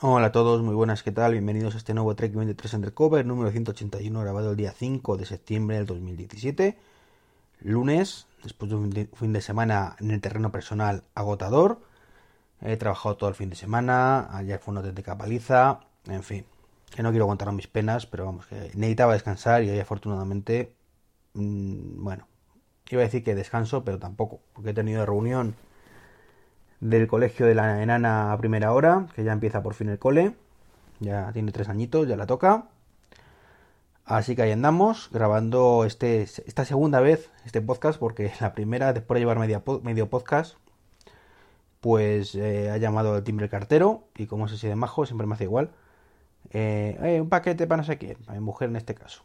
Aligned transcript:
Hola 0.00 0.26
a 0.26 0.32
todos, 0.32 0.60
muy 0.60 0.74
buenas, 0.74 1.04
¿qué 1.04 1.12
tal? 1.12 1.32
Bienvenidos 1.32 1.76
a 1.76 1.78
este 1.78 1.94
nuevo 1.94 2.16
Trek 2.16 2.34
23 2.34 2.74
Undercover 2.74 3.24
número 3.24 3.52
181 3.52 4.20
grabado 4.20 4.50
el 4.50 4.56
día 4.56 4.72
5 4.72 5.16
de 5.16 5.24
septiembre 5.24 5.76
del 5.76 5.86
2017, 5.86 6.76
lunes, 7.60 8.26
después 8.42 8.70
de 8.70 8.76
un 8.76 8.92
fin 9.14 9.32
de 9.32 9.40
semana 9.40 9.94
en 10.00 10.10
el 10.10 10.20
terreno 10.20 10.50
personal 10.50 11.04
agotador. 11.14 11.80
He 12.60 12.76
trabajado 12.76 13.16
todo 13.16 13.28
el 13.28 13.36
fin 13.36 13.50
de 13.50 13.56
semana, 13.56 14.36
ayer 14.36 14.58
fue 14.58 14.72
una 14.72 14.80
auténtica 14.80 15.16
paliza, 15.16 15.78
en 16.06 16.24
fin, 16.24 16.44
que 16.90 17.04
no 17.04 17.10
quiero 17.10 17.28
contar 17.28 17.50
mis 17.52 17.68
penas, 17.68 18.04
pero 18.04 18.24
vamos, 18.24 18.46
que 18.46 18.72
necesitaba 18.74 19.12
descansar 19.12 19.62
y 19.62 19.70
hoy 19.70 19.78
afortunadamente, 19.78 20.74
mmm, 21.34 22.02
bueno, 22.02 22.26
iba 22.90 23.02
a 23.02 23.04
decir 23.04 23.22
que 23.22 23.36
descanso, 23.36 23.84
pero 23.84 24.00
tampoco, 24.00 24.40
porque 24.54 24.70
he 24.70 24.74
tenido 24.74 25.06
reunión 25.06 25.54
del 26.84 27.06
colegio 27.06 27.46
de 27.46 27.54
la 27.54 27.82
enana 27.82 28.30
a 28.32 28.36
primera 28.38 28.72
hora, 28.72 29.06
que 29.14 29.24
ya 29.24 29.32
empieza 29.32 29.62
por 29.62 29.72
fin 29.72 29.88
el 29.88 29.98
cole. 29.98 30.34
Ya 31.00 31.32
tiene 31.32 31.50
tres 31.50 31.70
añitos, 31.70 32.06
ya 32.06 32.16
la 32.16 32.26
toca. 32.26 32.66
Así 34.04 34.36
que 34.36 34.42
ahí 34.42 34.52
andamos, 34.52 35.08
grabando 35.10 35.86
este, 35.86 36.22
esta 36.22 36.66
segunda 36.66 37.00
vez 37.00 37.30
este 37.46 37.62
podcast, 37.62 37.98
porque 37.98 38.32
la 38.40 38.52
primera, 38.52 38.92
después 38.92 39.16
de 39.16 39.20
llevar 39.20 39.38
medio 39.38 40.10
podcast, 40.10 40.56
pues 41.80 42.34
eh, 42.34 42.70
ha 42.70 42.76
llamado 42.76 43.16
el 43.16 43.24
timbre 43.24 43.48
cartero, 43.48 44.04
y 44.16 44.26
como 44.26 44.44
es 44.46 44.52
así 44.52 44.68
de 44.68 44.76
majo, 44.76 45.06
siempre 45.06 45.26
me 45.26 45.34
hace 45.34 45.44
igual. 45.44 45.70
Eh, 46.50 47.18
un 47.20 47.30
paquete 47.30 47.66
para 47.66 47.78
no 47.78 47.84
sé 47.84 47.96
quién, 47.96 48.18
para 48.26 48.38
mi 48.38 48.44
mujer 48.44 48.68
en 48.68 48.76
este 48.76 48.94
caso. 48.94 49.22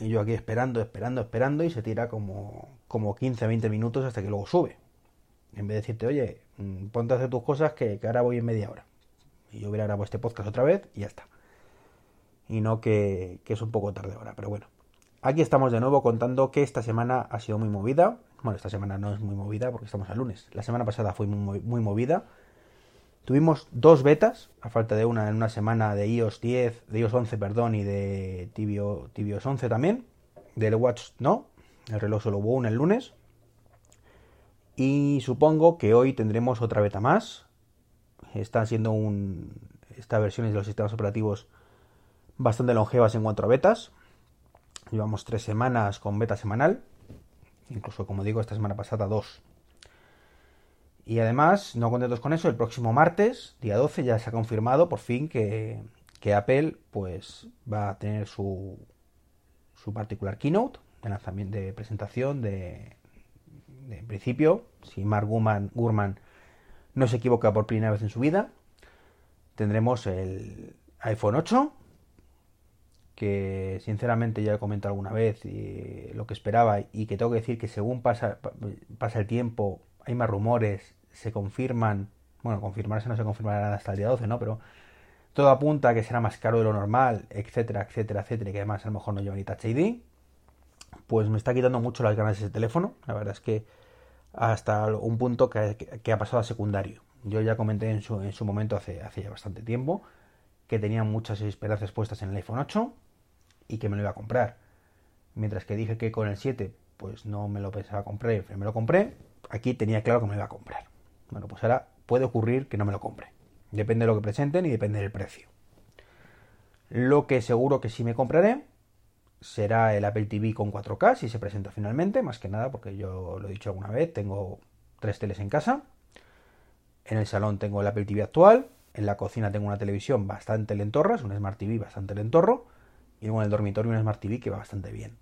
Y 0.00 0.10
yo 0.10 0.20
aquí 0.20 0.34
esperando, 0.34 0.82
esperando, 0.82 1.22
esperando, 1.22 1.64
y 1.64 1.70
se 1.70 1.82
tira 1.82 2.08
como, 2.10 2.68
como 2.88 3.14
15, 3.14 3.46
20 3.46 3.70
minutos 3.70 4.04
hasta 4.04 4.20
que 4.22 4.28
luego 4.28 4.46
sube. 4.46 4.81
En 5.54 5.66
vez 5.66 5.76
de 5.76 5.80
decirte, 5.80 6.06
oye, 6.06 6.40
mm, 6.58 6.86
ponte 6.86 7.14
a 7.14 7.16
hacer 7.16 7.30
tus 7.30 7.42
cosas 7.42 7.72
que, 7.74 7.98
que 7.98 8.06
ahora 8.06 8.22
voy 8.22 8.38
en 8.38 8.44
media 8.44 8.70
hora. 8.70 8.86
Y 9.50 9.60
yo 9.60 9.68
hubiera 9.68 9.84
grabado 9.84 10.04
este 10.04 10.18
podcast 10.18 10.48
otra 10.48 10.62
vez 10.62 10.88
y 10.94 11.00
ya 11.00 11.06
está. 11.06 11.26
Y 12.48 12.60
no 12.60 12.80
que, 12.80 13.40
que, 13.44 13.52
es 13.52 13.62
un 13.62 13.70
poco 13.70 13.92
tarde 13.92 14.14
ahora, 14.14 14.34
pero 14.34 14.48
bueno. 14.48 14.66
Aquí 15.20 15.40
estamos 15.40 15.70
de 15.70 15.80
nuevo 15.80 16.02
contando 16.02 16.50
que 16.50 16.62
esta 16.62 16.82
semana 16.82 17.20
ha 17.20 17.38
sido 17.38 17.58
muy 17.58 17.68
movida. 17.68 18.18
Bueno, 18.42 18.56
esta 18.56 18.70
semana 18.70 18.98
no 18.98 19.14
es 19.14 19.20
muy 19.20 19.36
movida 19.36 19.70
porque 19.70 19.84
estamos 19.84 20.10
al 20.10 20.18
lunes. 20.18 20.48
La 20.52 20.62
semana 20.62 20.84
pasada 20.84 21.12
fue 21.12 21.26
muy, 21.26 21.60
muy 21.60 21.80
movida. 21.80 22.24
Tuvimos 23.24 23.68
dos 23.70 24.02
betas, 24.02 24.50
a 24.62 24.68
falta 24.68 24.96
de 24.96 25.04
una 25.04 25.28
en 25.28 25.36
una 25.36 25.48
semana 25.48 25.94
de 25.94 26.08
iOS 26.08 26.40
10, 26.40 26.82
de 26.88 26.98
iOS 26.98 27.14
11, 27.14 27.38
perdón, 27.38 27.76
y 27.76 27.84
de 27.84 28.50
Tibios 28.52 29.46
11 29.46 29.68
también. 29.68 30.06
Del 30.56 30.74
Watch 30.74 31.10
no, 31.20 31.46
el 31.88 32.00
reloj 32.00 32.24
solo 32.24 32.38
hubo 32.38 32.54
una 32.54 32.68
el 32.68 32.74
lunes. 32.74 33.14
Y 34.76 35.20
supongo 35.22 35.76
que 35.78 35.94
hoy 35.94 36.12
tendremos 36.12 36.62
otra 36.62 36.80
beta 36.80 37.00
más. 37.00 37.46
Están 38.34 38.66
siendo 38.66 38.92
un. 38.92 39.52
Estas 39.96 40.20
versiones 40.20 40.52
de 40.52 40.58
los 40.58 40.66
sistemas 40.66 40.92
operativos 40.92 41.46
bastante 42.38 42.74
longevas 42.74 43.14
en 43.14 43.22
cuanto 43.22 43.44
a 43.44 43.48
betas. 43.48 43.92
Llevamos 44.90 45.24
tres 45.24 45.42
semanas 45.42 46.00
con 46.00 46.18
beta 46.18 46.36
semanal. 46.36 46.82
Incluso, 47.68 48.06
como 48.06 48.24
digo, 48.24 48.40
esta 48.40 48.54
semana 48.54 48.76
pasada 48.76 49.06
dos. 49.06 49.42
Y 51.04 51.18
además, 51.18 51.76
no 51.76 51.90
contentos 51.90 52.20
con 52.20 52.32
eso, 52.32 52.48
el 52.48 52.54
próximo 52.54 52.92
martes, 52.92 53.56
día 53.60 53.76
12, 53.76 54.04
ya 54.04 54.18
se 54.18 54.30
ha 54.30 54.32
confirmado 54.32 54.88
por 54.88 55.00
fin 55.00 55.28
que, 55.28 55.82
que 56.20 56.32
Apple 56.32 56.76
pues 56.92 57.48
va 57.70 57.90
a 57.90 57.98
tener 57.98 58.28
su, 58.28 58.78
su 59.74 59.92
particular 59.92 60.38
keynote 60.38 60.78
de 61.02 61.08
lanzamiento 61.08 61.58
de 61.58 61.72
presentación 61.72 62.40
de, 62.40 62.96
en 63.98 64.06
principio, 64.06 64.64
si 64.82 65.04
Mark 65.04 65.26
Gurman, 65.26 66.20
no 66.94 67.06
se 67.06 67.16
equivoca 67.16 67.52
por 67.52 67.66
primera 67.66 67.90
vez 67.90 68.02
en 68.02 68.08
su 68.08 68.20
vida, 68.20 68.50
tendremos 69.54 70.06
el 70.06 70.74
iPhone 71.00 71.36
8, 71.36 71.72
que 73.14 73.80
sinceramente 73.84 74.42
ya 74.42 74.54
he 74.54 74.58
comentado 74.58 74.92
alguna 74.92 75.12
vez 75.12 75.44
y 75.44 76.10
lo 76.14 76.26
que 76.26 76.34
esperaba 76.34 76.80
y 76.92 77.06
que 77.06 77.16
tengo 77.16 77.30
que 77.30 77.38
decir 77.38 77.58
que 77.58 77.68
según 77.68 78.02
pasa, 78.02 78.38
pasa 78.98 79.20
el 79.20 79.26
tiempo 79.26 79.80
hay 80.04 80.14
más 80.14 80.28
rumores, 80.28 80.94
se 81.12 81.32
confirman, 81.32 82.08
bueno, 82.42 82.60
confirmarse 82.60 83.08
no 83.08 83.16
se 83.16 83.22
confirmará 83.22 83.74
hasta 83.74 83.92
el 83.92 83.98
día 83.98 84.08
12, 84.08 84.26
¿no? 84.26 84.38
Pero 84.38 84.58
todo 85.32 85.50
apunta 85.50 85.90
a 85.90 85.94
que 85.94 86.02
será 86.02 86.20
más 86.20 86.38
caro 86.38 86.58
de 86.58 86.64
lo 86.64 86.72
normal, 86.72 87.26
etcétera, 87.30 87.82
etcétera, 87.82 88.22
etcétera, 88.22 88.50
y 88.50 88.52
que 88.52 88.58
además 88.58 88.84
a 88.84 88.88
lo 88.88 88.94
mejor 88.94 89.14
no 89.14 89.20
lleva 89.20 89.36
ni 89.36 89.44
Touch 89.44 89.64
ID, 89.64 90.00
pues 91.06 91.28
me 91.28 91.38
está 91.38 91.54
quitando 91.54 91.80
mucho 91.80 92.02
las 92.02 92.16
ganas 92.16 92.38
ese 92.38 92.50
teléfono, 92.50 92.94
la 93.06 93.14
verdad 93.14 93.32
es 93.32 93.40
que 93.40 93.64
hasta 94.32 94.86
un 94.96 95.18
punto 95.18 95.50
que, 95.50 95.76
que, 96.02 96.12
ha 96.12 96.18
pasado 96.18 96.40
a 96.40 96.44
secundario. 96.44 97.02
Yo 97.24 97.40
ya 97.40 97.56
comenté 97.56 97.90
en 97.90 98.02
su, 98.02 98.20
en 98.20 98.32
su 98.32 98.44
momento 98.44 98.76
hace, 98.76 99.02
hace 99.02 99.22
ya 99.22 99.30
bastante 99.30 99.62
tiempo 99.62 100.02
que 100.66 100.78
tenía 100.78 101.04
muchas 101.04 101.40
esperanzas 101.42 101.92
puestas 101.92 102.22
en 102.22 102.30
el 102.30 102.36
iPhone 102.36 102.58
8 102.58 102.92
y 103.68 103.78
que 103.78 103.88
me 103.88 103.96
lo 103.96 104.02
iba 104.02 104.10
a 104.10 104.14
comprar. 104.14 104.56
Mientras 105.34 105.64
que 105.64 105.76
dije 105.76 105.96
que 105.96 106.10
con 106.10 106.28
el 106.28 106.36
7 106.36 106.74
pues 106.96 107.26
no 107.26 107.48
me 107.48 107.60
lo 107.60 107.70
pensaba 107.70 108.04
comprar, 108.04 108.44
me 108.56 108.64
lo 108.64 108.72
compré, 108.72 109.16
aquí 109.50 109.74
tenía 109.74 110.02
claro 110.02 110.20
que 110.20 110.26
me 110.26 110.32
lo 110.32 110.36
iba 110.36 110.44
a 110.44 110.48
comprar. 110.48 110.84
Bueno, 111.30 111.48
pues 111.48 111.62
ahora 111.64 111.88
puede 112.06 112.24
ocurrir 112.24 112.68
que 112.68 112.76
no 112.76 112.84
me 112.84 112.92
lo 112.92 113.00
compre. 113.00 113.32
Depende 113.70 114.04
de 114.04 114.06
lo 114.06 114.14
que 114.14 114.22
presenten 114.22 114.66
y 114.66 114.70
depende 114.70 115.00
del 115.00 115.10
precio. 115.10 115.48
Lo 116.88 117.26
que 117.26 117.40
seguro 117.40 117.80
que 117.80 117.88
sí 117.88 118.04
me 118.04 118.14
compraré 118.14 118.64
será 119.42 119.94
el 119.94 120.04
Apple 120.04 120.26
TV 120.26 120.54
con 120.54 120.72
4K 120.72 121.16
si 121.16 121.28
se 121.28 121.38
presenta 121.38 121.70
finalmente, 121.70 122.22
más 122.22 122.38
que 122.38 122.48
nada 122.48 122.70
porque 122.70 122.96
yo 122.96 123.38
lo 123.38 123.48
he 123.48 123.52
dicho 123.52 123.70
alguna 123.70 123.88
vez, 123.88 124.12
tengo 124.12 124.60
tres 125.00 125.18
teles 125.18 125.38
en 125.40 125.48
casa. 125.48 125.82
En 127.04 127.18
el 127.18 127.26
salón 127.26 127.58
tengo 127.58 127.80
el 127.80 127.86
Apple 127.86 128.04
TV 128.04 128.22
actual, 128.22 128.68
en 128.94 129.06
la 129.06 129.16
cocina 129.16 129.50
tengo 129.50 129.66
una 129.66 129.78
televisión 129.78 130.26
bastante 130.26 130.74
lentorra, 130.74 131.16
es 131.16 131.22
un 131.22 131.36
Smart 131.36 131.58
TV 131.58 131.78
bastante 131.78 132.14
lentorro, 132.14 132.66
y 133.20 133.26
luego 133.26 133.40
en 133.40 133.46
el 133.46 133.50
dormitorio 133.50 133.90
un 133.90 134.00
Smart 134.00 134.20
TV 134.20 134.38
que 134.38 134.50
va 134.50 134.58
bastante 134.58 134.92
bien. 134.92 135.16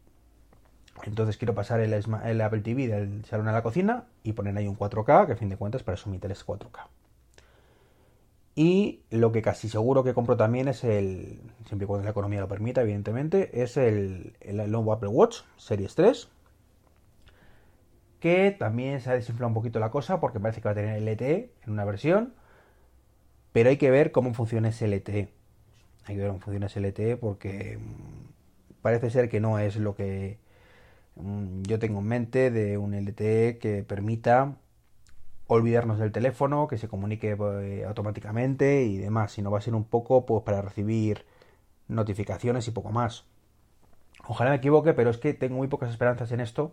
Entonces 1.04 1.38
quiero 1.38 1.54
pasar 1.54 1.80
el, 1.80 1.94
el, 1.94 2.40
Apple 2.42 2.60
TV 2.60 2.88
del 2.88 3.24
salón 3.24 3.48
a 3.48 3.52
la 3.52 3.62
cocina 3.62 4.04
y 4.22 4.34
poner 4.34 4.56
ahí 4.56 4.66
un 4.66 4.76
4K, 4.76 5.26
que 5.26 5.32
a 5.32 5.36
fin 5.36 5.48
de 5.48 5.56
cuentas 5.56 5.82
para 5.82 5.94
eso 5.94 6.10
mi 6.10 6.18
tele 6.18 6.34
es 6.34 6.46
4K. 6.46 6.86
Y 8.62 9.00
lo 9.08 9.32
que 9.32 9.40
casi 9.40 9.70
seguro 9.70 10.04
que 10.04 10.12
compro 10.12 10.36
también 10.36 10.68
es 10.68 10.84
el, 10.84 11.40
siempre 11.64 11.84
y 11.84 11.86
cuando 11.86 12.04
la 12.04 12.10
economía 12.10 12.40
lo 12.40 12.48
permita, 12.48 12.82
evidentemente, 12.82 13.62
es 13.62 13.78
el, 13.78 14.36
el 14.40 14.70
nuevo 14.70 14.92
Apple 14.92 15.08
Watch 15.08 15.38
Series 15.56 15.94
3. 15.94 16.28
Que 18.20 18.50
también 18.50 19.00
se 19.00 19.08
ha 19.08 19.14
desinflado 19.14 19.48
un 19.48 19.54
poquito 19.54 19.80
la 19.80 19.90
cosa 19.90 20.20
porque 20.20 20.40
parece 20.40 20.60
que 20.60 20.68
va 20.68 20.72
a 20.72 20.74
tener 20.74 20.98
LTE 20.98 21.50
en 21.64 21.72
una 21.72 21.86
versión. 21.86 22.34
Pero 23.52 23.70
hay 23.70 23.78
que 23.78 23.90
ver 23.90 24.12
cómo 24.12 24.34
funciona 24.34 24.68
ese 24.68 24.84
LTE. 24.88 25.30
Hay 26.04 26.14
que 26.16 26.20
ver 26.20 26.28
cómo 26.28 26.40
funciona 26.40 26.66
ese 26.66 26.80
LTE 26.80 27.16
porque 27.16 27.78
mm, 27.78 28.82
parece 28.82 29.08
ser 29.08 29.30
que 29.30 29.40
no 29.40 29.58
es 29.58 29.76
lo 29.76 29.94
que 29.94 30.38
mm, 31.16 31.62
yo 31.62 31.78
tengo 31.78 32.00
en 32.00 32.06
mente 32.08 32.50
de 32.50 32.76
un 32.76 32.92
LTE 32.92 33.56
que 33.58 33.84
permita 33.84 34.58
olvidarnos 35.54 35.98
del 35.98 36.12
teléfono, 36.12 36.68
que 36.68 36.78
se 36.78 36.88
comunique 36.88 37.36
pues, 37.36 37.84
automáticamente 37.84 38.84
y 38.84 38.98
demás, 38.98 39.32
sino 39.32 39.50
va 39.50 39.58
a 39.58 39.62
ser 39.62 39.74
un 39.74 39.84
poco 39.84 40.24
pues 40.24 40.42
para 40.44 40.62
recibir 40.62 41.24
notificaciones 41.88 42.68
y 42.68 42.70
poco 42.70 42.90
más. 42.90 43.24
Ojalá 44.28 44.50
me 44.50 44.56
equivoque, 44.56 44.94
pero 44.94 45.10
es 45.10 45.18
que 45.18 45.34
tengo 45.34 45.56
muy 45.56 45.68
pocas 45.68 45.90
esperanzas 45.90 46.30
en 46.32 46.40
esto 46.40 46.72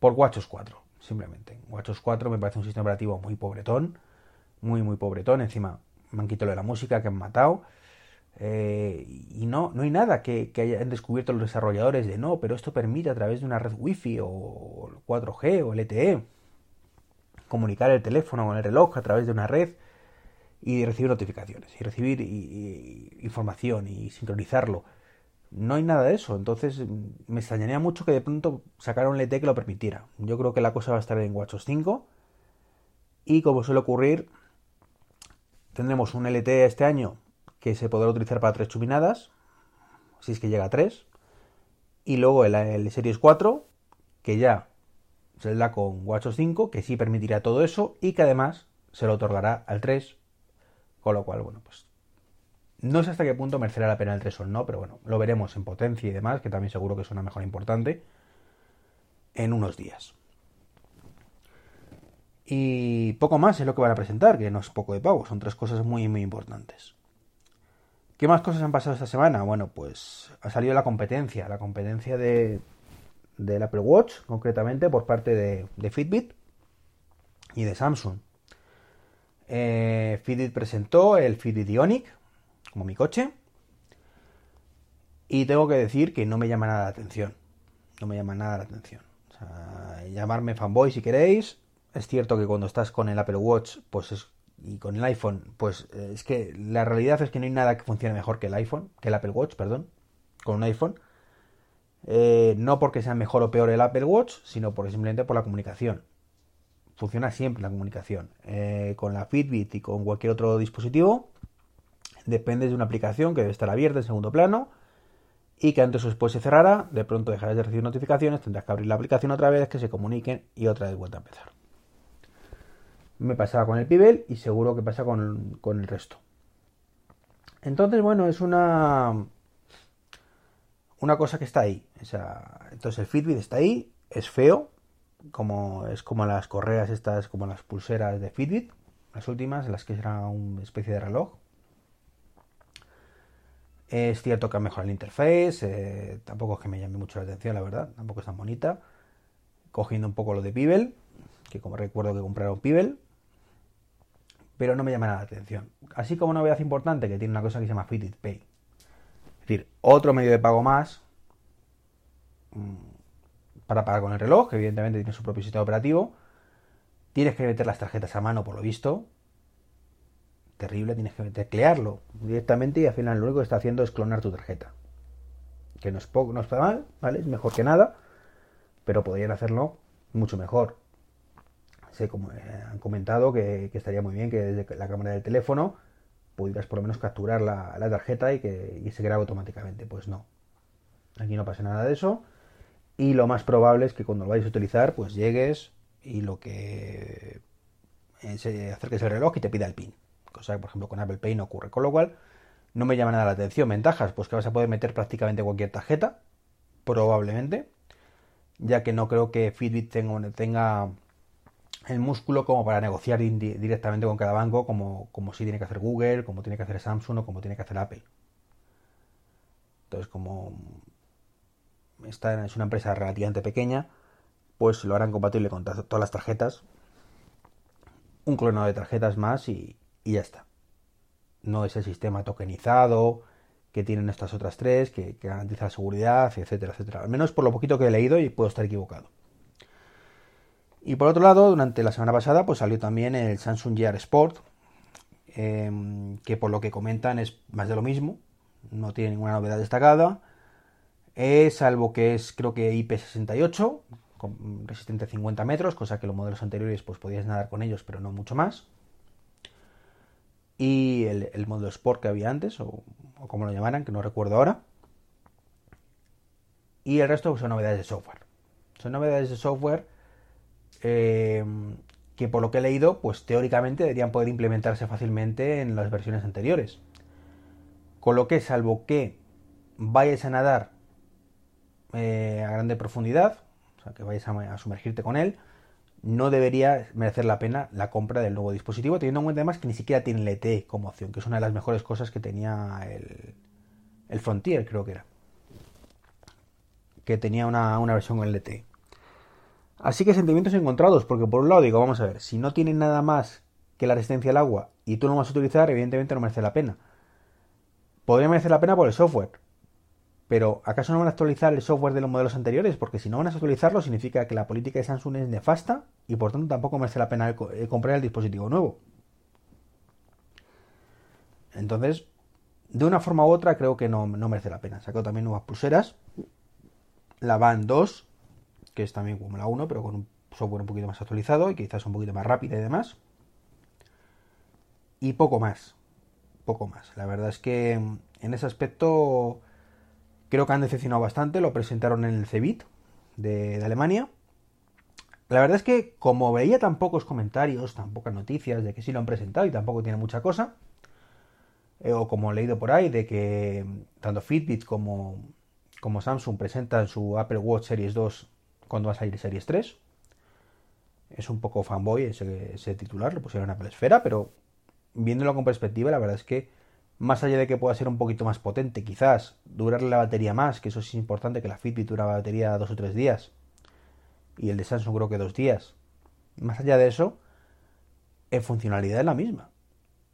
por 0.00 0.12
WatchOS 0.14 0.46
4, 0.46 0.76
simplemente. 1.00 1.58
WatchOS 1.68 2.00
4 2.00 2.30
me 2.30 2.38
parece 2.38 2.58
un 2.58 2.64
sistema 2.64 2.82
operativo 2.82 3.20
muy 3.20 3.36
pobretón, 3.36 3.98
muy 4.60 4.82
muy 4.82 4.96
pobretón, 4.96 5.40
encima 5.40 5.78
me 6.10 6.22
han 6.22 6.28
quitado 6.28 6.50
de 6.50 6.56
la 6.56 6.62
música 6.62 7.00
que 7.00 7.08
han 7.08 7.16
matado. 7.16 7.62
Eh, 8.40 9.06
y 9.30 9.46
no, 9.46 9.70
no 9.74 9.82
hay 9.82 9.90
nada 9.90 10.22
que, 10.22 10.50
que, 10.50 10.62
hayan 10.62 10.90
descubierto 10.90 11.32
los 11.32 11.42
desarrolladores 11.42 12.08
de 12.08 12.18
no, 12.18 12.40
pero 12.40 12.56
esto 12.56 12.72
permite 12.72 13.10
a 13.10 13.14
través 13.14 13.40
de 13.40 13.46
una 13.46 13.60
red 13.60 13.74
wifi 13.78 14.18
o 14.20 14.90
4G 15.06 15.64
o 15.64 15.74
LTE 15.74 16.33
comunicar 17.54 17.92
el 17.92 18.02
teléfono 18.02 18.44
con 18.46 18.56
el 18.56 18.64
reloj 18.64 18.98
a 18.98 19.02
través 19.02 19.26
de 19.26 19.30
una 19.30 19.46
red 19.46 19.76
y 20.60 20.84
recibir 20.84 21.08
notificaciones 21.08 21.70
y 21.80 21.84
recibir 21.84 22.20
información 23.22 23.86
y 23.86 24.10
sincronizarlo. 24.10 24.82
No 25.52 25.76
hay 25.76 25.84
nada 25.84 26.02
de 26.02 26.16
eso, 26.16 26.34
entonces 26.34 26.82
me 27.28 27.38
extrañaría 27.38 27.78
mucho 27.78 28.04
que 28.04 28.10
de 28.10 28.20
pronto 28.20 28.62
sacara 28.78 29.08
un 29.08 29.18
LTE 29.18 29.38
que 29.38 29.46
lo 29.46 29.54
permitiera. 29.54 30.06
Yo 30.18 30.36
creo 30.36 30.52
que 30.52 30.60
la 30.60 30.72
cosa 30.72 30.90
va 30.90 30.96
a 30.96 31.00
estar 31.00 31.16
en 31.18 31.32
WatchOS 31.32 31.64
5 31.64 32.08
y 33.24 33.42
como 33.42 33.62
suele 33.62 33.78
ocurrir, 33.78 34.28
tendremos 35.74 36.12
un 36.14 36.26
LTE 36.26 36.64
este 36.64 36.84
año 36.84 37.18
que 37.60 37.76
se 37.76 37.88
podrá 37.88 38.10
utilizar 38.10 38.40
para 38.40 38.52
tres 38.52 38.66
chupinadas, 38.66 39.30
si 40.18 40.32
es 40.32 40.40
que 40.40 40.48
llega 40.48 40.64
a 40.64 40.70
tres, 40.70 41.06
y 42.04 42.16
luego 42.16 42.44
el, 42.44 42.56
el 42.56 42.90
Series 42.90 43.18
4, 43.18 43.64
que 44.22 44.38
ya 44.38 44.73
se 45.38 45.50
le 45.50 45.56
da 45.56 45.72
con 45.72 46.06
WatchOS 46.06 46.36
5, 46.36 46.70
que 46.70 46.82
sí 46.82 46.96
permitirá 46.96 47.42
todo 47.42 47.64
eso 47.64 47.96
y 48.00 48.12
que 48.12 48.22
además 48.22 48.66
se 48.92 49.06
lo 49.06 49.14
otorgará 49.14 49.64
al 49.66 49.80
3, 49.80 50.16
con 51.00 51.14
lo 51.14 51.24
cual, 51.24 51.42
bueno, 51.42 51.60
pues 51.62 51.86
no 52.80 53.02
sé 53.02 53.10
hasta 53.10 53.24
qué 53.24 53.34
punto 53.34 53.58
merecerá 53.58 53.88
la 53.88 53.96
pena 53.96 54.14
el 54.14 54.20
3 54.20 54.40
o 54.40 54.46
no, 54.46 54.66
pero 54.66 54.78
bueno, 54.78 55.00
lo 55.04 55.18
veremos 55.18 55.56
en 55.56 55.64
potencia 55.64 56.08
y 56.08 56.12
demás, 56.12 56.40
que 56.40 56.50
también 56.50 56.70
seguro 56.70 56.96
que 56.96 57.02
es 57.02 57.10
una 57.10 57.22
mejora 57.22 57.44
importante, 57.44 58.04
en 59.34 59.52
unos 59.52 59.76
días. 59.76 60.14
Y 62.44 63.14
poco 63.14 63.38
más 63.38 63.58
es 63.58 63.66
lo 63.66 63.74
que 63.74 63.80
van 63.80 63.90
a 63.90 63.94
presentar, 63.94 64.38
que 64.38 64.50
no 64.50 64.58
es 64.58 64.68
poco 64.68 64.92
de 64.92 65.00
pago, 65.00 65.24
son 65.24 65.38
tres 65.38 65.54
cosas 65.54 65.82
muy, 65.84 66.08
muy 66.08 66.20
importantes. 66.20 66.94
¿Qué 68.18 68.28
más 68.28 68.42
cosas 68.42 68.62
han 68.62 68.70
pasado 68.70 68.94
esta 68.94 69.06
semana? 69.06 69.42
Bueno, 69.42 69.68
pues 69.68 70.30
ha 70.42 70.50
salido 70.50 70.74
la 70.74 70.84
competencia, 70.84 71.48
la 71.48 71.58
competencia 71.58 72.16
de, 72.16 72.60
del 73.36 73.62
Apple 73.62 73.80
Watch, 73.80 74.20
concretamente 74.26 74.88
por 74.90 75.06
parte 75.06 75.34
de, 75.34 75.90
Fitbit 75.90 76.32
y 77.54 77.64
de 77.64 77.74
Samsung. 77.74 78.18
Eh, 79.48 80.20
Fitbit 80.22 80.52
presentó 80.52 81.18
el 81.18 81.36
Fitbit 81.36 81.68
Ionic, 81.68 82.06
como 82.72 82.84
mi 82.84 82.94
coche, 82.94 83.32
y 85.28 85.46
tengo 85.46 85.68
que 85.68 85.74
decir 85.74 86.14
que 86.14 86.26
no 86.26 86.38
me 86.38 86.48
llama 86.48 86.66
nada 86.66 86.84
la 86.84 86.88
atención. 86.88 87.34
No 88.00 88.06
me 88.06 88.16
llama 88.16 88.34
nada 88.34 88.58
la 88.58 88.64
atención. 88.64 89.02
O 89.30 89.38
sea, 89.38 90.04
llamarme 90.08 90.54
fanboy 90.54 90.90
si 90.90 91.02
queréis, 91.02 91.58
es 91.94 92.06
cierto 92.06 92.38
que 92.38 92.46
cuando 92.46 92.66
estás 92.66 92.90
con 92.90 93.08
el 93.08 93.18
Apple 93.18 93.36
Watch 93.36 93.78
pues 93.90 94.28
y 94.62 94.78
con 94.78 94.96
el 94.96 95.04
iPhone, 95.04 95.54
pues 95.56 95.88
eh, 95.92 96.10
es 96.14 96.24
que 96.24 96.54
la 96.56 96.84
realidad 96.84 97.20
es 97.22 97.30
que 97.30 97.38
no 97.38 97.44
hay 97.44 97.50
nada 97.50 97.76
que 97.76 97.84
funcione 97.84 98.14
mejor 98.14 98.38
que 98.38 98.46
el 98.46 98.54
iPhone, 98.54 98.90
que 99.00 99.08
el 99.08 99.14
Apple 99.14 99.30
Watch, 99.30 99.54
perdón, 99.54 99.88
con 100.42 100.56
un 100.56 100.62
iPhone. 100.62 100.98
Eh, 102.06 102.54
no 102.58 102.78
porque 102.78 103.02
sea 103.02 103.14
mejor 103.14 103.42
o 103.42 103.50
peor 103.50 103.70
el 103.70 103.80
Apple 103.80 104.04
Watch, 104.04 104.34
sino 104.44 104.74
porque 104.74 104.90
simplemente 104.90 105.24
por 105.24 105.36
la 105.36 105.42
comunicación. 105.42 106.02
Funciona 106.96 107.30
siempre 107.30 107.62
la 107.62 107.70
comunicación. 107.70 108.30
Eh, 108.44 108.94
con 108.96 109.14
la 109.14 109.26
Fitbit 109.26 109.74
y 109.74 109.80
con 109.80 110.04
cualquier 110.04 110.32
otro 110.32 110.58
dispositivo, 110.58 111.30
depende 112.26 112.68
de 112.68 112.74
una 112.74 112.84
aplicación 112.84 113.34
que 113.34 113.40
debe 113.40 113.52
estar 113.52 113.70
abierta 113.70 113.98
en 113.98 114.04
segundo 114.04 114.30
plano 114.30 114.68
y 115.58 115.72
que 115.72 115.82
antes 115.82 116.04
o 116.04 116.08
después 116.08 116.32
se 116.32 116.40
cerrará, 116.40 116.88
de 116.90 117.04
pronto 117.04 117.32
dejarás 117.32 117.56
de 117.56 117.62
recibir 117.62 117.82
notificaciones, 117.84 118.40
tendrás 118.40 118.64
que 118.64 118.72
abrir 118.72 118.86
la 118.86 118.96
aplicación 118.96 119.32
otra 119.32 119.50
vez, 119.50 119.68
que 119.68 119.78
se 119.78 119.88
comuniquen 119.88 120.44
y 120.54 120.66
otra 120.66 120.88
vez 120.88 120.96
vuelta 120.96 121.18
a 121.18 121.20
empezar 121.20 121.54
me 123.18 123.36
pasaba 123.36 123.66
con 123.66 123.78
el 123.78 123.86
Pibel 123.86 124.24
y 124.28 124.36
seguro 124.36 124.74
que 124.74 124.82
pasa 124.82 125.04
con, 125.04 125.58
el 125.64 125.86
resto. 125.86 126.16
Entonces, 127.62 128.02
bueno, 128.02 128.28
es 128.28 128.40
una 128.40 129.26
una 131.00 131.16
cosa 131.16 131.38
que 131.38 131.44
está 131.44 131.60
ahí. 131.60 131.86
entonces 132.70 132.98
el 132.98 133.06
Fitbit 133.06 133.38
está 133.38 133.56
ahí, 133.56 133.92
es 134.10 134.30
feo, 134.30 134.70
como 135.30 135.86
es 135.86 136.02
como 136.02 136.26
las 136.26 136.48
correas 136.48 136.90
estas, 136.90 137.28
como 137.28 137.46
las 137.46 137.62
pulseras 137.62 138.20
de 138.20 138.30
Fitbit, 138.30 138.72
las 139.14 139.28
últimas, 139.28 139.68
las 139.68 139.84
que 139.84 139.94
eran 139.94 140.24
una 140.24 140.62
especie 140.62 140.94
de 140.94 141.00
reloj. 141.00 141.34
Es 143.88 144.22
cierto 144.22 144.50
que 144.50 144.56
ha 144.56 144.60
mejorado 144.60 144.88
el 144.88 144.92
interface, 144.92 145.58
eh, 145.62 146.20
tampoco 146.24 146.54
es 146.54 146.60
que 146.60 146.68
me 146.68 146.80
llame 146.80 146.98
mucho 146.98 147.18
la 147.18 147.24
atención, 147.24 147.54
la 147.54 147.62
verdad, 147.62 147.90
tampoco 147.94 148.20
es 148.20 148.26
tan 148.26 148.36
bonita. 148.36 148.80
Cogiendo 149.70 150.08
un 150.08 150.14
poco 150.14 150.34
lo 150.34 150.42
de 150.42 150.52
Pibel, 150.52 150.94
que 151.50 151.60
como 151.60 151.76
recuerdo 151.76 152.14
que 152.14 152.20
compraron 152.20 152.60
Pibel, 152.60 152.98
pero 154.56 154.76
no 154.76 154.84
me 154.84 154.90
llama 154.90 155.06
nada 155.06 155.18
la 155.18 155.24
atención. 155.24 155.70
Así 155.94 156.16
como 156.16 156.30
una 156.30 156.40
novedad 156.40 156.60
importante 156.60 157.08
que 157.08 157.18
tiene 157.18 157.32
una 157.32 157.42
cosa 157.42 157.58
que 157.58 157.66
se 157.66 157.68
llama 157.68 157.84
Fitbit 157.84 158.16
Pay. 158.16 158.44
Es 159.44 159.48
decir, 159.48 159.68
otro 159.82 160.14
medio 160.14 160.30
de 160.30 160.38
pago 160.38 160.62
más 160.62 161.02
mm, 162.52 162.74
para 163.66 163.84
pagar 163.84 164.00
con 164.00 164.12
el 164.12 164.18
reloj, 164.18 164.48
que 164.48 164.56
evidentemente 164.56 164.98
tiene 164.98 165.12
su 165.12 165.22
propio 165.22 165.42
sistema 165.42 165.62
operativo. 165.62 166.14
Tienes 167.12 167.36
que 167.36 167.46
meter 167.46 167.66
las 167.66 167.78
tarjetas 167.78 168.16
a 168.16 168.20
mano, 168.20 168.42
por 168.42 168.56
lo 168.56 168.62
visto. 168.62 169.04
Terrible, 170.56 170.94
tienes 170.94 171.12
que 171.14 171.24
teclearlo 171.24 172.00
directamente 172.14 172.80
y 172.80 172.86
al 172.86 172.94
final 172.94 173.18
lo 173.18 173.26
único 173.26 173.40
que 173.40 173.44
está 173.44 173.56
haciendo 173.56 173.82
es 173.82 173.90
clonar 173.90 174.20
tu 174.20 174.30
tarjeta. 174.30 174.72
Que 175.80 175.92
no 175.92 175.98
es 175.98 176.06
poco, 176.06 176.32
no 176.32 176.40
está 176.40 176.58
mal, 176.58 176.86
¿vale? 177.00 177.18
Es 177.18 177.26
mejor 177.26 177.52
que 177.52 177.64
nada, 177.64 177.96
pero 178.84 179.04
podrían 179.04 179.30
hacerlo 179.30 179.76
mucho 180.12 180.36
mejor 180.36 180.76
sé, 181.94 182.08
como 182.08 182.32
eh, 182.32 182.64
han 182.70 182.78
comentado 182.78 183.32
que, 183.32 183.70
estaría 183.72 184.02
muy 184.02 184.14
bien 184.14 184.30
que 184.30 184.40
desde 184.40 184.76
la 184.76 184.88
cámara 184.88 185.12
del 185.12 185.22
teléfono 185.22 185.76
pudieras 186.36 186.66
por 186.66 186.78
lo 186.78 186.82
menos 186.82 186.98
capturar 186.98 187.40
la, 187.40 187.88
tarjeta 187.90 188.32
y 188.32 188.40
que 188.40 188.90
se 188.92 189.02
grabe 189.02 189.20
automáticamente. 189.22 189.86
Pues 189.86 190.08
no. 190.08 190.26
Aquí 191.18 191.36
no 191.36 191.44
pasa 191.44 191.62
nada 191.62 191.84
de 191.84 191.92
eso. 191.92 192.22
Y 192.96 193.14
lo 193.14 193.26
más 193.26 193.44
probable 193.44 193.86
es 193.86 193.92
que 193.92 194.04
cuando 194.04 194.24
lo 194.24 194.30
vayas 194.30 194.46
a 194.46 194.48
utilizar, 194.48 194.94
pues 194.94 195.14
llegues 195.14 195.72
y 196.02 196.20
lo 196.20 196.38
que 196.38 197.40
se 198.36 198.72
acerques 198.72 199.02
el 199.02 199.10
reloj 199.10 199.36
y 199.36 199.40
te 199.40 199.50
pida 199.50 199.66
el 199.66 199.74
PIN. 199.74 199.94
Cosa 200.32 200.54
que, 200.54 200.58
por 200.60 200.70
ejemplo, 200.70 200.88
con 200.88 201.00
Apple 201.00 201.18
Pay 201.18 201.34
no 201.34 201.44
ocurre. 201.44 201.70
Con 201.70 201.82
lo 201.82 201.90
cual, 201.90 202.16
no 202.74 202.86
me 202.86 202.96
llama 202.96 203.12
nada 203.12 203.24
la 203.24 203.30
atención. 203.32 203.68
Ventajas, 203.68 204.12
pues 204.12 204.28
que 204.28 204.36
vas 204.36 204.46
a 204.46 204.52
poder 204.52 204.68
meter 204.68 204.94
prácticamente 204.94 205.42
cualquier 205.42 205.70
tarjeta. 205.70 206.20
Probablemente. 206.84 207.68
Ya 208.58 208.82
que 208.82 208.92
no 208.92 209.08
creo 209.08 209.30
que 209.30 209.50
Fitbit 209.50 209.90
tenga 210.34 210.90
el 211.88 211.98
músculo 211.98 212.44
como 212.44 212.64
para 212.64 212.80
negociar 212.80 213.18
directamente 213.18 214.06
con 214.06 214.16
cada 214.16 214.32
banco, 214.32 214.66
como, 214.66 215.08
como 215.12 215.32
si 215.32 215.44
tiene 215.44 215.58
que 215.58 215.64
hacer 215.64 215.78
Google, 215.78 216.24
como 216.24 216.42
tiene 216.42 216.56
que 216.56 216.62
hacer 216.62 216.80
Samsung 216.80 217.18
o 217.18 217.26
como 217.26 217.40
tiene 217.40 217.56
que 217.56 217.62
hacer 217.62 217.78
Apple. 217.78 218.02
Entonces, 219.84 220.08
como 220.08 220.52
esta 222.06 222.44
es 222.44 222.56
una 222.56 222.64
empresa 222.64 222.94
relativamente 222.94 223.42
pequeña, 223.42 223.88
pues 224.58 224.84
lo 224.84 224.94
harán 224.94 225.12
compatible 225.12 225.48
con 225.48 225.64
todas 225.64 226.00
las 226.00 226.10
tarjetas, 226.10 226.62
un 228.24 228.36
clonado 228.36 228.66
de 228.66 228.74
tarjetas 228.74 229.16
más 229.16 229.48
y, 229.48 229.76
ya 230.04 230.20
está. 230.20 230.46
No 231.42 231.64
es 231.64 231.76
el 231.76 231.84
sistema 231.84 232.24
tokenizado 232.24 233.22
que 233.72 233.84
tienen 233.84 234.08
estas 234.08 234.32
otras 234.34 234.56
tres, 234.56 234.90
que, 234.90 235.16
que 235.16 235.28
garantiza 235.28 235.64
la 235.64 235.70
seguridad, 235.70 236.32
etcétera, 236.36 236.72
etcétera. 236.72 237.00
Al 237.02 237.08
menos 237.08 237.32
por 237.32 237.44
lo 237.44 237.52
poquito 237.52 237.78
que 237.78 237.86
he 237.86 237.90
leído 237.90 238.18
y 238.18 238.28
puedo 238.30 238.48
estar 238.48 238.64
equivocado. 238.64 239.08
Y 240.86 240.96
por 240.96 241.08
otro 241.08 241.22
lado, 241.22 241.48
durante 241.48 241.82
la 241.82 241.92
semana 241.92 242.12
pasada, 242.12 242.44
pues 242.44 242.58
salió 242.58 242.78
también 242.78 243.14
el 243.14 243.38
Samsung 243.38 243.74
Gear 243.74 243.96
Sport, 243.96 244.36
em, 245.28 246.18
que 246.18 246.36
por 246.36 246.50
lo 246.50 246.60
que 246.60 246.70
comentan 246.70 247.18
es 247.18 247.38
más 247.50 247.68
de 247.68 247.74
lo 247.74 247.80
mismo, 247.80 248.18
no 248.70 248.92
tiene 248.92 249.12
ninguna 249.12 249.32
novedad 249.32 249.58
destacada, 249.58 250.20
salvo 251.50 251.92
que 251.94 252.14
es 252.14 252.32
creo 252.32 252.52
que 252.52 252.72
IP68, 252.74 253.80
resistente 254.66 255.04
a 255.04 255.08
50 255.08 255.44
metros, 255.46 255.74
cosa 255.74 255.98
que 255.98 256.06
los 256.06 256.16
modelos 256.16 256.42
anteriores 256.42 256.82
pues 256.82 256.98
podías 256.98 257.26
nadar 257.26 257.48
con 257.48 257.62
ellos, 257.62 257.82
pero 257.82 258.00
no 258.00 258.12
mucho 258.12 258.34
más. 258.34 258.66
Y 260.58 261.06
el, 261.06 261.46
modelo 261.46 261.68
Sport 261.68 262.02
que 262.02 262.08
había 262.08 262.30
antes, 262.30 262.60
o, 262.60 262.82
o, 263.18 263.28
como 263.28 263.46
lo 263.46 263.52
llamaran, 263.52 263.84
que 263.84 263.92
no 263.92 264.02
recuerdo 264.02 264.36
ahora. 264.36 264.60
Y 266.84 267.00
el 267.00 267.08
resto 267.08 267.36
son 267.38 267.48
novedades 267.48 267.78
de 267.78 267.84
software. 267.84 268.20
Son 268.78 268.92
novedades 268.92 269.30
de 269.30 269.36
software 269.36 269.86
Em, 270.84 271.76
que 272.14 272.28
por 272.28 272.42
lo 272.42 272.50
que 272.50 272.58
he 272.58 272.60
leído, 272.60 273.00
pues 273.00 273.24
teóricamente 273.24 273.84
deberían 273.84 274.12
poder 274.12 274.28
implementarse 274.28 274.86
fácilmente 274.86 275.62
en 275.62 275.76
las 275.76 275.90
versiones 275.90 276.24
anteriores. 276.24 276.78
Con 278.00 278.16
lo 278.16 278.28
que, 278.28 278.40
salvo 278.40 278.84
que 278.86 279.16
vayas 279.78 280.26
a 280.26 280.30
nadar 280.30 280.70
eh, 281.94 282.44
a 282.46 282.50
grande 282.52 282.76
profundidad, 282.76 283.38
o 283.78 283.82
sea, 283.82 283.94
que 283.94 284.02
vayas 284.02 284.28
a, 284.28 284.58
sumergirte 284.58 285.02
con 285.02 285.16
él, 285.16 285.38
no 286.02 286.28
debería 286.28 286.86
merecer 286.92 287.24
la 287.24 287.38
pena 287.38 287.70
la 287.72 287.90
compra 287.90 288.20
del 288.20 288.34
nuevo 288.34 288.52
dispositivo, 288.52 288.98
teniendo 288.98 289.20
en 289.20 289.24
cuenta 289.24 289.40
además 289.40 289.58
que 289.58 289.68
ni 289.68 289.74
siquiera 289.74 290.04
tiene 290.04 290.20
LTE 290.20 290.66
como 290.66 290.88
opción, 290.88 291.12
que 291.12 291.20
es 291.20 291.26
una 291.26 291.36
de 291.36 291.40
las 291.40 291.52
mejores 291.54 291.82
cosas 291.82 292.10
que 292.10 292.20
tenía 292.20 292.86
el, 294.10 294.20
Frontier, 294.20 294.66
creo 294.66 294.84
que 294.84 294.92
era. 294.92 295.04
Que 297.04 297.16
tenía 297.16 297.46
una, 297.46 297.78
una 297.78 297.94
versión 297.94 298.18
con 298.18 298.30
LTE. 298.30 298.73
Así 299.78 300.04
que 300.04 300.14
sentimientos 300.14 300.54
encontrados, 300.54 301.04
porque 301.04 301.26
por 301.26 301.42
un 301.42 301.48
lado 301.48 301.60
digo, 301.60 301.80
vamos 301.80 302.00
a 302.00 302.06
ver, 302.06 302.20
si 302.20 302.38
no 302.38 302.52
tiene 302.52 302.72
nada 302.74 303.02
más 303.02 303.42
que 303.76 303.86
la 303.86 303.94
resistencia 303.94 304.30
al 304.30 304.36
agua 304.36 304.70
y 304.84 304.98
tú 304.98 305.08
no 305.08 305.16
vas 305.16 305.28
a 305.28 305.32
utilizar, 305.32 305.70
evidentemente 305.70 306.14
no 306.14 306.20
merece 306.20 306.42
la 306.42 306.52
pena. 306.52 306.76
Podría 308.04 308.28
merecer 308.28 308.50
la 308.50 308.60
pena 308.60 308.76
por 308.76 308.86
el 308.86 308.92
software. 308.92 309.30
Pero 310.28 310.62
¿acaso 310.64 310.92
no 310.92 310.98
van 310.98 311.08
a 311.08 311.10
actualizar 311.10 311.52
el 311.52 311.62
software 311.62 311.92
de 311.92 312.00
los 312.00 312.08
modelos 312.08 312.34
anteriores? 312.34 312.76
Porque 312.76 312.98
si 312.98 313.10
no 313.10 313.18
van 313.18 313.26
a 313.26 313.30
actualizarlo 313.30 313.82
significa 313.82 314.26
que 314.26 314.34
la 314.34 314.46
política 314.46 314.78
de 314.78 314.84
Samsung 314.84 315.16
es 315.16 315.28
nefasta 315.28 315.84
y 316.06 316.16
por 316.16 316.32
tanto 316.32 316.48
tampoco 316.48 316.78
merece 316.78 316.98
la 316.98 317.08
pena 317.08 317.36
comprar 317.68 317.96
el 317.96 318.02
dispositivo 318.02 318.48
nuevo. 318.48 318.78
Entonces, 321.52 322.06
de 322.70 322.84
una 322.84 323.00
forma 323.00 323.24
u 323.26 323.30
otra 323.30 323.56
creo 323.56 323.76
que 323.76 323.88
no, 323.88 324.06
no 324.06 324.28
merece 324.28 324.50
la 324.50 324.60
pena. 324.60 324.80
Sacado 324.80 325.04
también 325.04 325.24
nuevas 325.24 325.42
pulseras. 325.42 325.94
La 327.20 327.38
Band 327.38 327.66
2, 327.66 328.06
que 328.74 328.82
es 328.82 328.92
también 328.92 329.18
como 329.18 329.36
la 329.36 329.46
1, 329.46 329.68
pero 329.68 329.82
con 329.82 329.94
un 329.94 330.08
software 330.32 330.62
un 330.62 330.66
poquito 330.66 330.86
más 330.86 331.00
actualizado 331.00 331.50
y 331.50 331.54
quizás 331.54 331.86
un 331.86 331.92
poquito 331.92 332.12
más 332.12 332.26
rápida 332.26 332.58
y 332.58 332.60
demás. 332.60 332.96
Y 335.00 335.14
poco 335.14 335.40
más. 335.40 335.74
Poco 336.44 336.66
más. 336.66 336.92
La 336.96 337.06
verdad 337.06 337.28
es 337.28 337.38
que 337.38 337.72
en 337.72 338.34
ese 338.34 338.46
aspecto 338.46 339.40
creo 340.28 340.46
que 340.46 340.52
han 340.52 340.60
decepcionado 340.60 341.00
bastante. 341.00 341.40
Lo 341.40 341.52
presentaron 341.52 342.04
en 342.04 342.14
el 342.14 342.26
CEBIT 342.26 342.64
de, 343.16 343.62
Alemania. 343.64 344.08
La 345.28 345.40
verdad 345.40 345.56
es 345.56 345.62
que 345.62 345.94
como 345.98 346.32
veía 346.32 346.58
tan 346.58 346.78
pocos 346.78 347.04
comentarios, 347.04 347.74
tan 347.74 347.92
pocas 347.92 348.12
noticias 348.12 348.62
de 348.62 348.74
que 348.74 348.82
sí 348.82 348.92
lo 348.92 348.98
han 348.98 349.06
presentado 349.06 349.46
y 349.46 349.50
tampoco 349.50 349.82
tiene 349.82 349.96
mucha 349.96 350.20
cosa, 350.20 350.54
eh, 351.80 351.92
o 351.92 352.08
como 352.08 352.30
he 352.30 352.34
leído 352.34 352.58
por 352.58 352.70
ahí 352.70 352.88
de 352.88 353.06
que 353.06 353.64
tanto 354.00 354.20
Fitbit 354.20 354.64
como, 354.64 355.18
como 355.80 356.00
Samsung 356.00 356.36
presentan 356.36 356.88
su 356.88 357.18
Apple 357.18 357.38
Watch 357.38 357.64
Series 357.64 357.94
2 357.94 358.33
cuando 358.74 358.88
va 358.88 358.94
a 358.94 358.96
salir 358.96 359.16
Series 359.16 359.46
3. 359.46 359.76
es 361.10 361.30
un 361.30 361.40
poco 361.40 361.62
fanboy 361.62 362.02
ese, 362.06 362.74
titular, 362.74 363.14
lo 363.14 363.22
pusieron 363.22 363.48
en 363.48 363.54
Apple 363.54 363.68
Esfera, 363.68 364.02
pero 364.02 364.32
viéndolo 364.94 365.32
con 365.32 365.44
perspectiva, 365.44 365.92
la 365.92 366.00
verdad 366.00 366.16
es 366.16 366.24
que 366.24 366.50
más 366.98 367.22
allá 367.22 367.38
de 367.38 367.46
que 367.46 367.56
pueda 367.56 367.72
ser 367.76 367.86
un 367.86 367.98
poquito 367.98 368.24
más 368.24 368.40
potente, 368.40 368.82
quizás 368.82 369.36
durarle 369.44 369.90
la 369.90 369.98
batería 369.98 370.34
más, 370.34 370.60
que 370.60 370.70
eso 370.70 370.80
es 370.80 370.92
importante, 370.94 371.40
que 371.40 371.46
la 371.46 371.56
Fitbit 371.56 371.86
dura 371.86 372.04
la 372.04 372.14
batería 372.14 372.58
dos 372.58 372.72
o 372.72 372.74
tres 372.74 372.96
días, 372.96 373.30
y 374.38 374.50
el 374.50 374.56
de 374.56 374.64
Samsung 374.64 374.96
creo 374.96 375.08
que 375.08 375.18
dos 375.18 375.34
días. 375.34 375.76
Más 376.40 376.58
allá 376.58 376.76
de 376.76 376.88
eso, 376.88 377.16
en 378.32 378.42
funcionalidad 378.42 378.98
es 378.98 379.06
la 379.06 379.14
misma. 379.14 379.50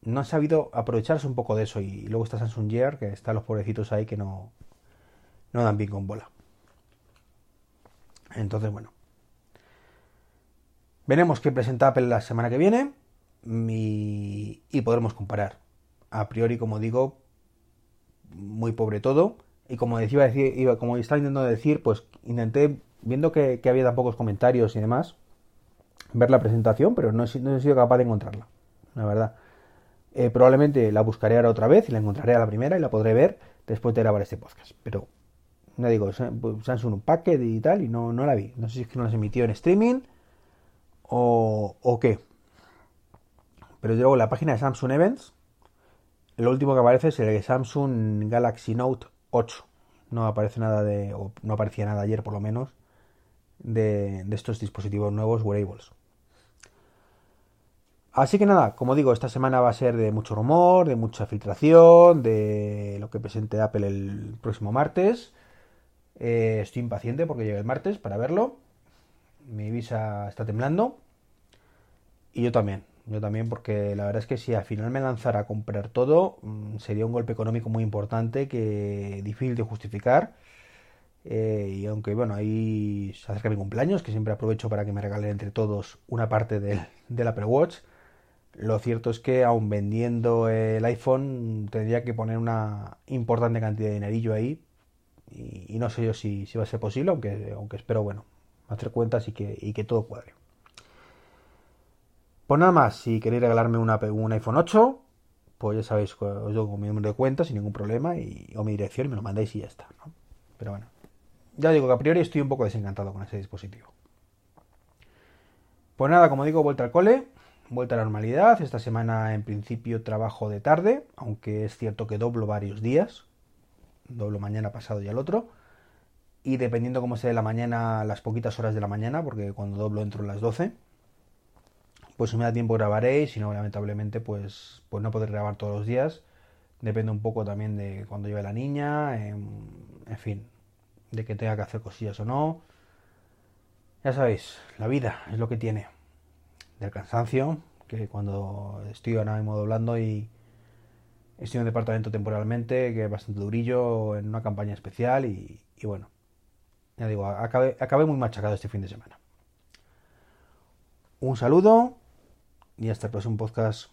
No 0.02 0.21
han 0.21 0.26
sabido 0.26 0.69
aprovecharse 0.75 1.26
un 1.26 1.35
poco 1.35 1.57
de 1.57 1.62
eso 1.62 1.81
y 1.81 2.09
luego 2.09 2.25
está 2.25 2.38
Samsung 2.38 2.71
Gear, 2.71 2.99
que 2.99 3.07
están 3.09 3.37
los 3.37 3.45
pobrecitos 3.45 3.90
ahí 3.90 4.05
que 4.05 4.19
no, 4.19 4.52
no 5.55 5.64
dan 5.64 5.79
bien 5.79 5.88
con 5.88 6.07
bola. 6.07 6.29
Entonces, 8.35 8.71
bueno. 8.71 8.93
Veremos 11.07 11.41
qué 11.41 11.51
presenta 11.51 11.89
Apple 11.89 12.07
la 12.07 12.21
semana 12.21 12.51
que 12.51 12.59
viene 12.59 12.93
y, 13.45 14.81
podremos 14.85 15.15
comparar. 15.15 15.59
A 16.11 16.29
priori, 16.29 16.59
como 16.59 16.79
digo, 16.79 17.19
muy 18.31 18.73
pobre 18.73 19.01
todo. 19.01 19.37
Y 19.69 19.77
como 19.77 19.99
decía, 19.99 20.21
decir, 20.21 20.69
como 20.79 20.97
estaba 20.97 21.19
intentando 21.19 21.49
decir, 21.49 21.83
pues 21.83 22.05
intenté, 22.25 22.81
viendo 23.03 23.33
que, 23.33 23.61
había 23.69 23.85
tan 23.85 23.95
pocos 23.95 24.17
comentarios 24.17 24.77
y 24.77 24.81
demás, 24.81 25.17
ver 26.13 26.31
la 26.31 26.41
presentación, 26.41 26.95
pero 26.95 27.13
no 27.13 27.25
he, 27.25 27.29
sido 27.29 27.75
capaz 27.75 27.99
de 27.99 28.05
encontrarla, 28.05 28.47
la 28.95 29.05
verdad. 29.05 29.37
Eh, 30.13 30.31
probablemente 30.31 30.91
la 30.91 31.03
buscaré 31.03 31.37
ahora 31.37 31.51
otra 31.51 31.69
vez 31.69 31.89
y 31.89 31.93
la 31.93 31.99
encontraré 31.99 32.35
a 32.35 32.41
la 32.41 32.47
primera 32.47 32.77
y 32.77 32.81
la 32.81 32.91
podré 32.91 33.15
ver 33.15 33.39
después 33.67 33.95
de 33.95 34.03
grabar 34.03 34.23
este 34.23 34.37
podcast. 34.37 34.73
Pero, 34.83 35.07
no 35.81 35.89
digo, 35.89 36.11
pues, 36.41 36.65
Samsung 36.65 36.95
un 36.95 37.01
packet 37.01 37.41
y 37.41 37.61
tal, 37.61 37.83
y 37.83 37.89
no, 37.89 38.13
no 38.13 38.27
la 38.27 38.35
vi. 38.35 38.53
No 38.57 38.69
sé 38.69 38.75
si 38.75 38.81
es 38.83 38.89
que 38.89 38.99
no 38.99 39.05
las 39.05 39.15
emitió 39.15 39.45
en 39.45 39.51
streaming 39.51 40.01
o, 41.03 41.77
o 41.81 42.01
qué. 42.01 42.19
Pero 43.81 43.95
luego 43.95 44.17
la 44.17 44.29
página 44.29 44.53
de 44.53 44.59
Samsung 44.59 44.93
Events, 44.93 45.33
lo 46.37 46.51
último 46.51 46.75
que 46.75 46.81
aparece 46.81 47.09
es 47.09 47.21
el 47.21 47.43
Samsung 47.43 48.29
Galaxy 48.31 48.75
Note 48.75 49.07
8. 49.31 49.67
No 50.11 50.27
aparece 50.27 50.61
nada 50.61 50.83
de, 50.83 51.15
o 51.15 51.33
no 51.43 51.55
aparecía 51.55 51.87
nada 51.87 52.03
ayer 52.03 52.23
por 52.23 52.35
lo 52.35 52.41
menos, 52.41 52.75
de, 53.59 54.25
de 54.25 54.37
estos 54.37 54.61
dispositivos 54.61 55.13
nuevos 55.13 55.43
wearables. 55.43 55.93
Así 58.13 58.39
que 58.39 58.47
nada, 58.47 58.75
como 58.75 58.97
digo, 58.97 59.13
esta 59.13 59.29
semana 59.29 59.61
va 59.61 59.71
a 59.71 59.73
ser 59.73 59.97
de 59.97 60.11
mucho 60.11 60.35
rumor, 60.35 60.89
de 60.89 60.97
mucha 60.97 61.27
filtración, 61.27 62.23
de 62.23 62.97
lo 63.01 63.09
que 63.09 63.21
presente 63.21 63.61
Apple 63.61 63.87
el 63.87 64.35
próximo 64.41 64.73
martes. 64.73 65.33
Eh, 66.19 66.61
estoy 66.62 66.81
impaciente 66.83 67.26
porque 67.26 67.45
llega 67.45 67.59
el 67.59 67.64
martes 67.64 67.99
para 67.99 68.17
verlo. 68.17 68.57
Mi 69.49 69.71
visa 69.71 70.29
está 70.29 70.45
temblando. 70.47 70.99
Y 72.33 72.43
yo 72.45 72.52
también. 72.52 72.85
Yo 73.07 73.21
también 73.21 73.49
porque 73.49 73.97
la 73.97 74.05
verdad 74.07 74.21
es 74.21 74.26
que 74.26 74.37
si 74.37 74.55
al 74.55 74.64
final 74.64 74.90
me 74.90 75.00
lanzara 75.00 75.40
a 75.40 75.47
comprar 75.47 75.88
todo, 75.88 76.38
mm, 76.43 76.79
sería 76.79 77.07
un 77.07 77.12
golpe 77.12 77.33
económico 77.33 77.69
muy 77.69 77.83
importante 77.83 78.47
que 78.49 79.21
difícil 79.25 79.55
de 79.57 79.62
justificar. 79.62 80.35
Eh, 81.25 81.69
y 81.76 81.87
aunque 81.87 82.14
bueno, 82.14 82.35
ahí 82.35 83.12
se 83.14 83.33
acerca 83.33 83.50
mi 83.50 83.57
cumpleaños, 83.57 84.02
que 84.02 84.12
siempre 84.12 84.33
aprovecho 84.35 84.69
para 84.71 84.85
que 84.85 84.93
me 84.93 85.02
regalen 85.02 85.31
entre 85.31 85.50
todos 85.50 85.99
una 86.09 86.29
parte 86.29 86.61
del, 86.61 86.81
del 87.09 87.29
Apple 87.29 87.45
Watch. 87.47 87.79
Lo 88.55 88.79
cierto 88.79 89.11
es 89.11 89.21
que 89.21 89.45
aún 89.45 89.69
vendiendo 89.71 90.49
el 90.49 90.85
iPhone 90.85 91.69
tendría 91.71 92.05
que 92.05 92.14
poner 92.14 92.38
una 92.38 92.99
importante 93.07 93.61
cantidad 93.61 93.88
de 93.90 93.95
dinerillo 93.95 94.35
ahí. 94.35 94.62
Y, 95.33 95.79
no 95.79 95.91
sé 95.91 96.05
yo 96.05 96.15
si, 96.15 96.47
si, 96.47 96.59
va 96.59 96.65
a 96.65 96.67
ser 96.67 96.81
posible, 96.81 97.11
aunque, 97.11 97.53
aunque 97.55 97.77
espero, 97.77 98.03
bueno, 98.03 98.25
hacer 98.69 98.91
cuentas 98.91 99.29
y 99.29 99.33
que, 99.33 99.57
y 99.61 99.73
que 99.73 99.85
todo 99.85 100.05
cuadre. 100.05 100.35
Pues 102.47 102.59
nada 102.59 102.73
más, 102.73 102.97
si 102.97 103.21
queréis 103.21 103.43
regalarme 103.43 103.79
una, 103.79 103.97
un 103.97 104.33
iPhone 104.33 104.57
8, 104.57 104.99
pues 105.59 105.77
ya 105.77 105.83
sabéis, 105.83 106.21
os 106.21 106.55
doy 106.55 106.67
mi 106.79 106.89
número 106.89 107.11
de 107.11 107.15
cuenta 107.15 107.45
sin 107.45 107.57
ningún 107.57 107.73
problema 107.73 108.17
y, 108.17 108.53
o 108.57 108.65
mi 108.65 108.73
dirección 108.73 109.07
y 109.07 109.11
me 109.11 109.17
lo 109.17 109.23
mandáis 109.23 109.55
y 109.55 109.61
ya 109.61 109.67
está. 109.67 109.87
Pero 110.59 110.73
bueno, 110.73 110.87
ya 111.57 111.71
digo 111.71 111.87
que 111.87 111.93
a 111.93 111.99
priori 111.99 112.21
estoy 112.21 112.41
un 112.41 112.49
poco 112.49 112.65
desencantado 112.65 113.13
con 113.13 113.23
ese 113.23 113.37
dispositivo. 113.37 113.93
Pues 115.97 116.11
nada, 116.11 116.31
como 116.31 116.45
digo, 116.45 116.63
vuelta 116.63 116.83
al 116.83 116.91
cole, 116.91 117.29
vuelta 117.69 117.95
a 117.95 117.99
la 117.99 118.05
normalidad. 118.05 118.61
Esta 118.63 118.79
semana 118.79 119.35
en 119.35 119.43
principio 119.43 120.03
trabajo 120.03 120.49
de 120.49 120.61
tarde, 120.61 121.05
aunque 121.17 121.67
es 121.67 121.77
cierto 121.77 122.07
que 122.07 122.19
doblo 122.19 122.47
varios 122.47 122.81
días. 122.81 123.27
Doblo 124.11 124.38
mañana 124.38 124.73
pasado 124.73 125.02
y 125.02 125.09
al 125.09 125.19
otro. 125.19 125.49
Y 126.43 126.57
dependiendo 126.59 127.00
cómo 127.00 127.17
sea 127.17 127.33
la 127.33 127.43
mañana, 127.43 128.05
las 128.05 128.21
poquitas 128.21 128.59
horas 128.59 128.75
de 128.75 128.81
la 128.81 128.87
mañana, 128.87 129.23
porque 129.23 129.52
cuando 129.52 129.79
doblo 129.79 130.02
entro 130.02 130.25
a 130.25 130.26
las 130.26 130.40
12 130.40 130.73
pues 132.21 132.33
si 132.33 132.37
me 132.37 132.45
da 132.45 132.52
tiempo 132.52 132.75
grabaré 132.75 133.23
y 133.23 133.26
si 133.29 133.40
no, 133.40 133.55
lamentablemente, 133.55 134.21
pues, 134.21 134.83
pues 134.90 135.02
no 135.02 135.11
podré 135.11 135.33
grabar 135.33 135.57
todos 135.57 135.79
los 135.79 135.87
días. 135.87 136.21
Depende 136.83 137.11
un 137.11 137.21
poco 137.21 137.47
también 137.47 137.79
de 137.79 138.05
cuando 138.11 138.29
lleve 138.29 138.43
la 138.43 138.52
niña, 138.52 139.26
en, 139.26 139.49
fin, 140.19 140.47
de 141.12 141.25
que 141.25 141.35
tenga 141.35 141.57
que 141.57 141.62
hacer 141.62 141.81
cosillas 141.81 142.21
o 142.21 142.26
no. 142.26 142.61
Ya 144.05 144.12
sabéis, 144.12 144.59
la 144.76 144.87
vida 144.87 145.23
es 145.33 145.38
lo 145.38 145.49
que 145.49 145.57
tiene. 145.57 145.87
Del 146.79 146.90
cansancio, 146.90 147.57
que 147.87 148.07
cuando 148.07 148.85
estoy 148.90 149.17
ahora 149.17 149.37
mismo 149.37 149.57
doblando 149.57 149.97
y 149.97 150.29
estoy 151.40 151.59
en 151.59 151.62
un 151.62 151.66
departamento 151.66 152.11
temporalmente, 152.11 152.94
que 152.94 153.04
es 153.04 153.11
bastante 153.11 153.40
durillo, 153.40 154.16
en 154.16 154.28
una 154.28 154.42
campaña 154.42 154.75
especial 154.75 155.25
y, 155.25 155.61
bueno, 155.82 156.09
ya 156.97 157.09
digo, 157.09 157.26
acabé, 157.26 157.76
acabé 157.80 158.04
muy 158.04 158.16
machacado 158.16 158.54
este 158.54 158.68
fin 158.68 158.82
de 158.82 158.88
semana. 158.88 159.18
Un 161.20 161.37
saludo 161.37 161.97
y 162.76 162.90
hasta 162.90 163.06
el 163.06 163.11
próximo 163.11 163.37
podcast. 163.37 163.90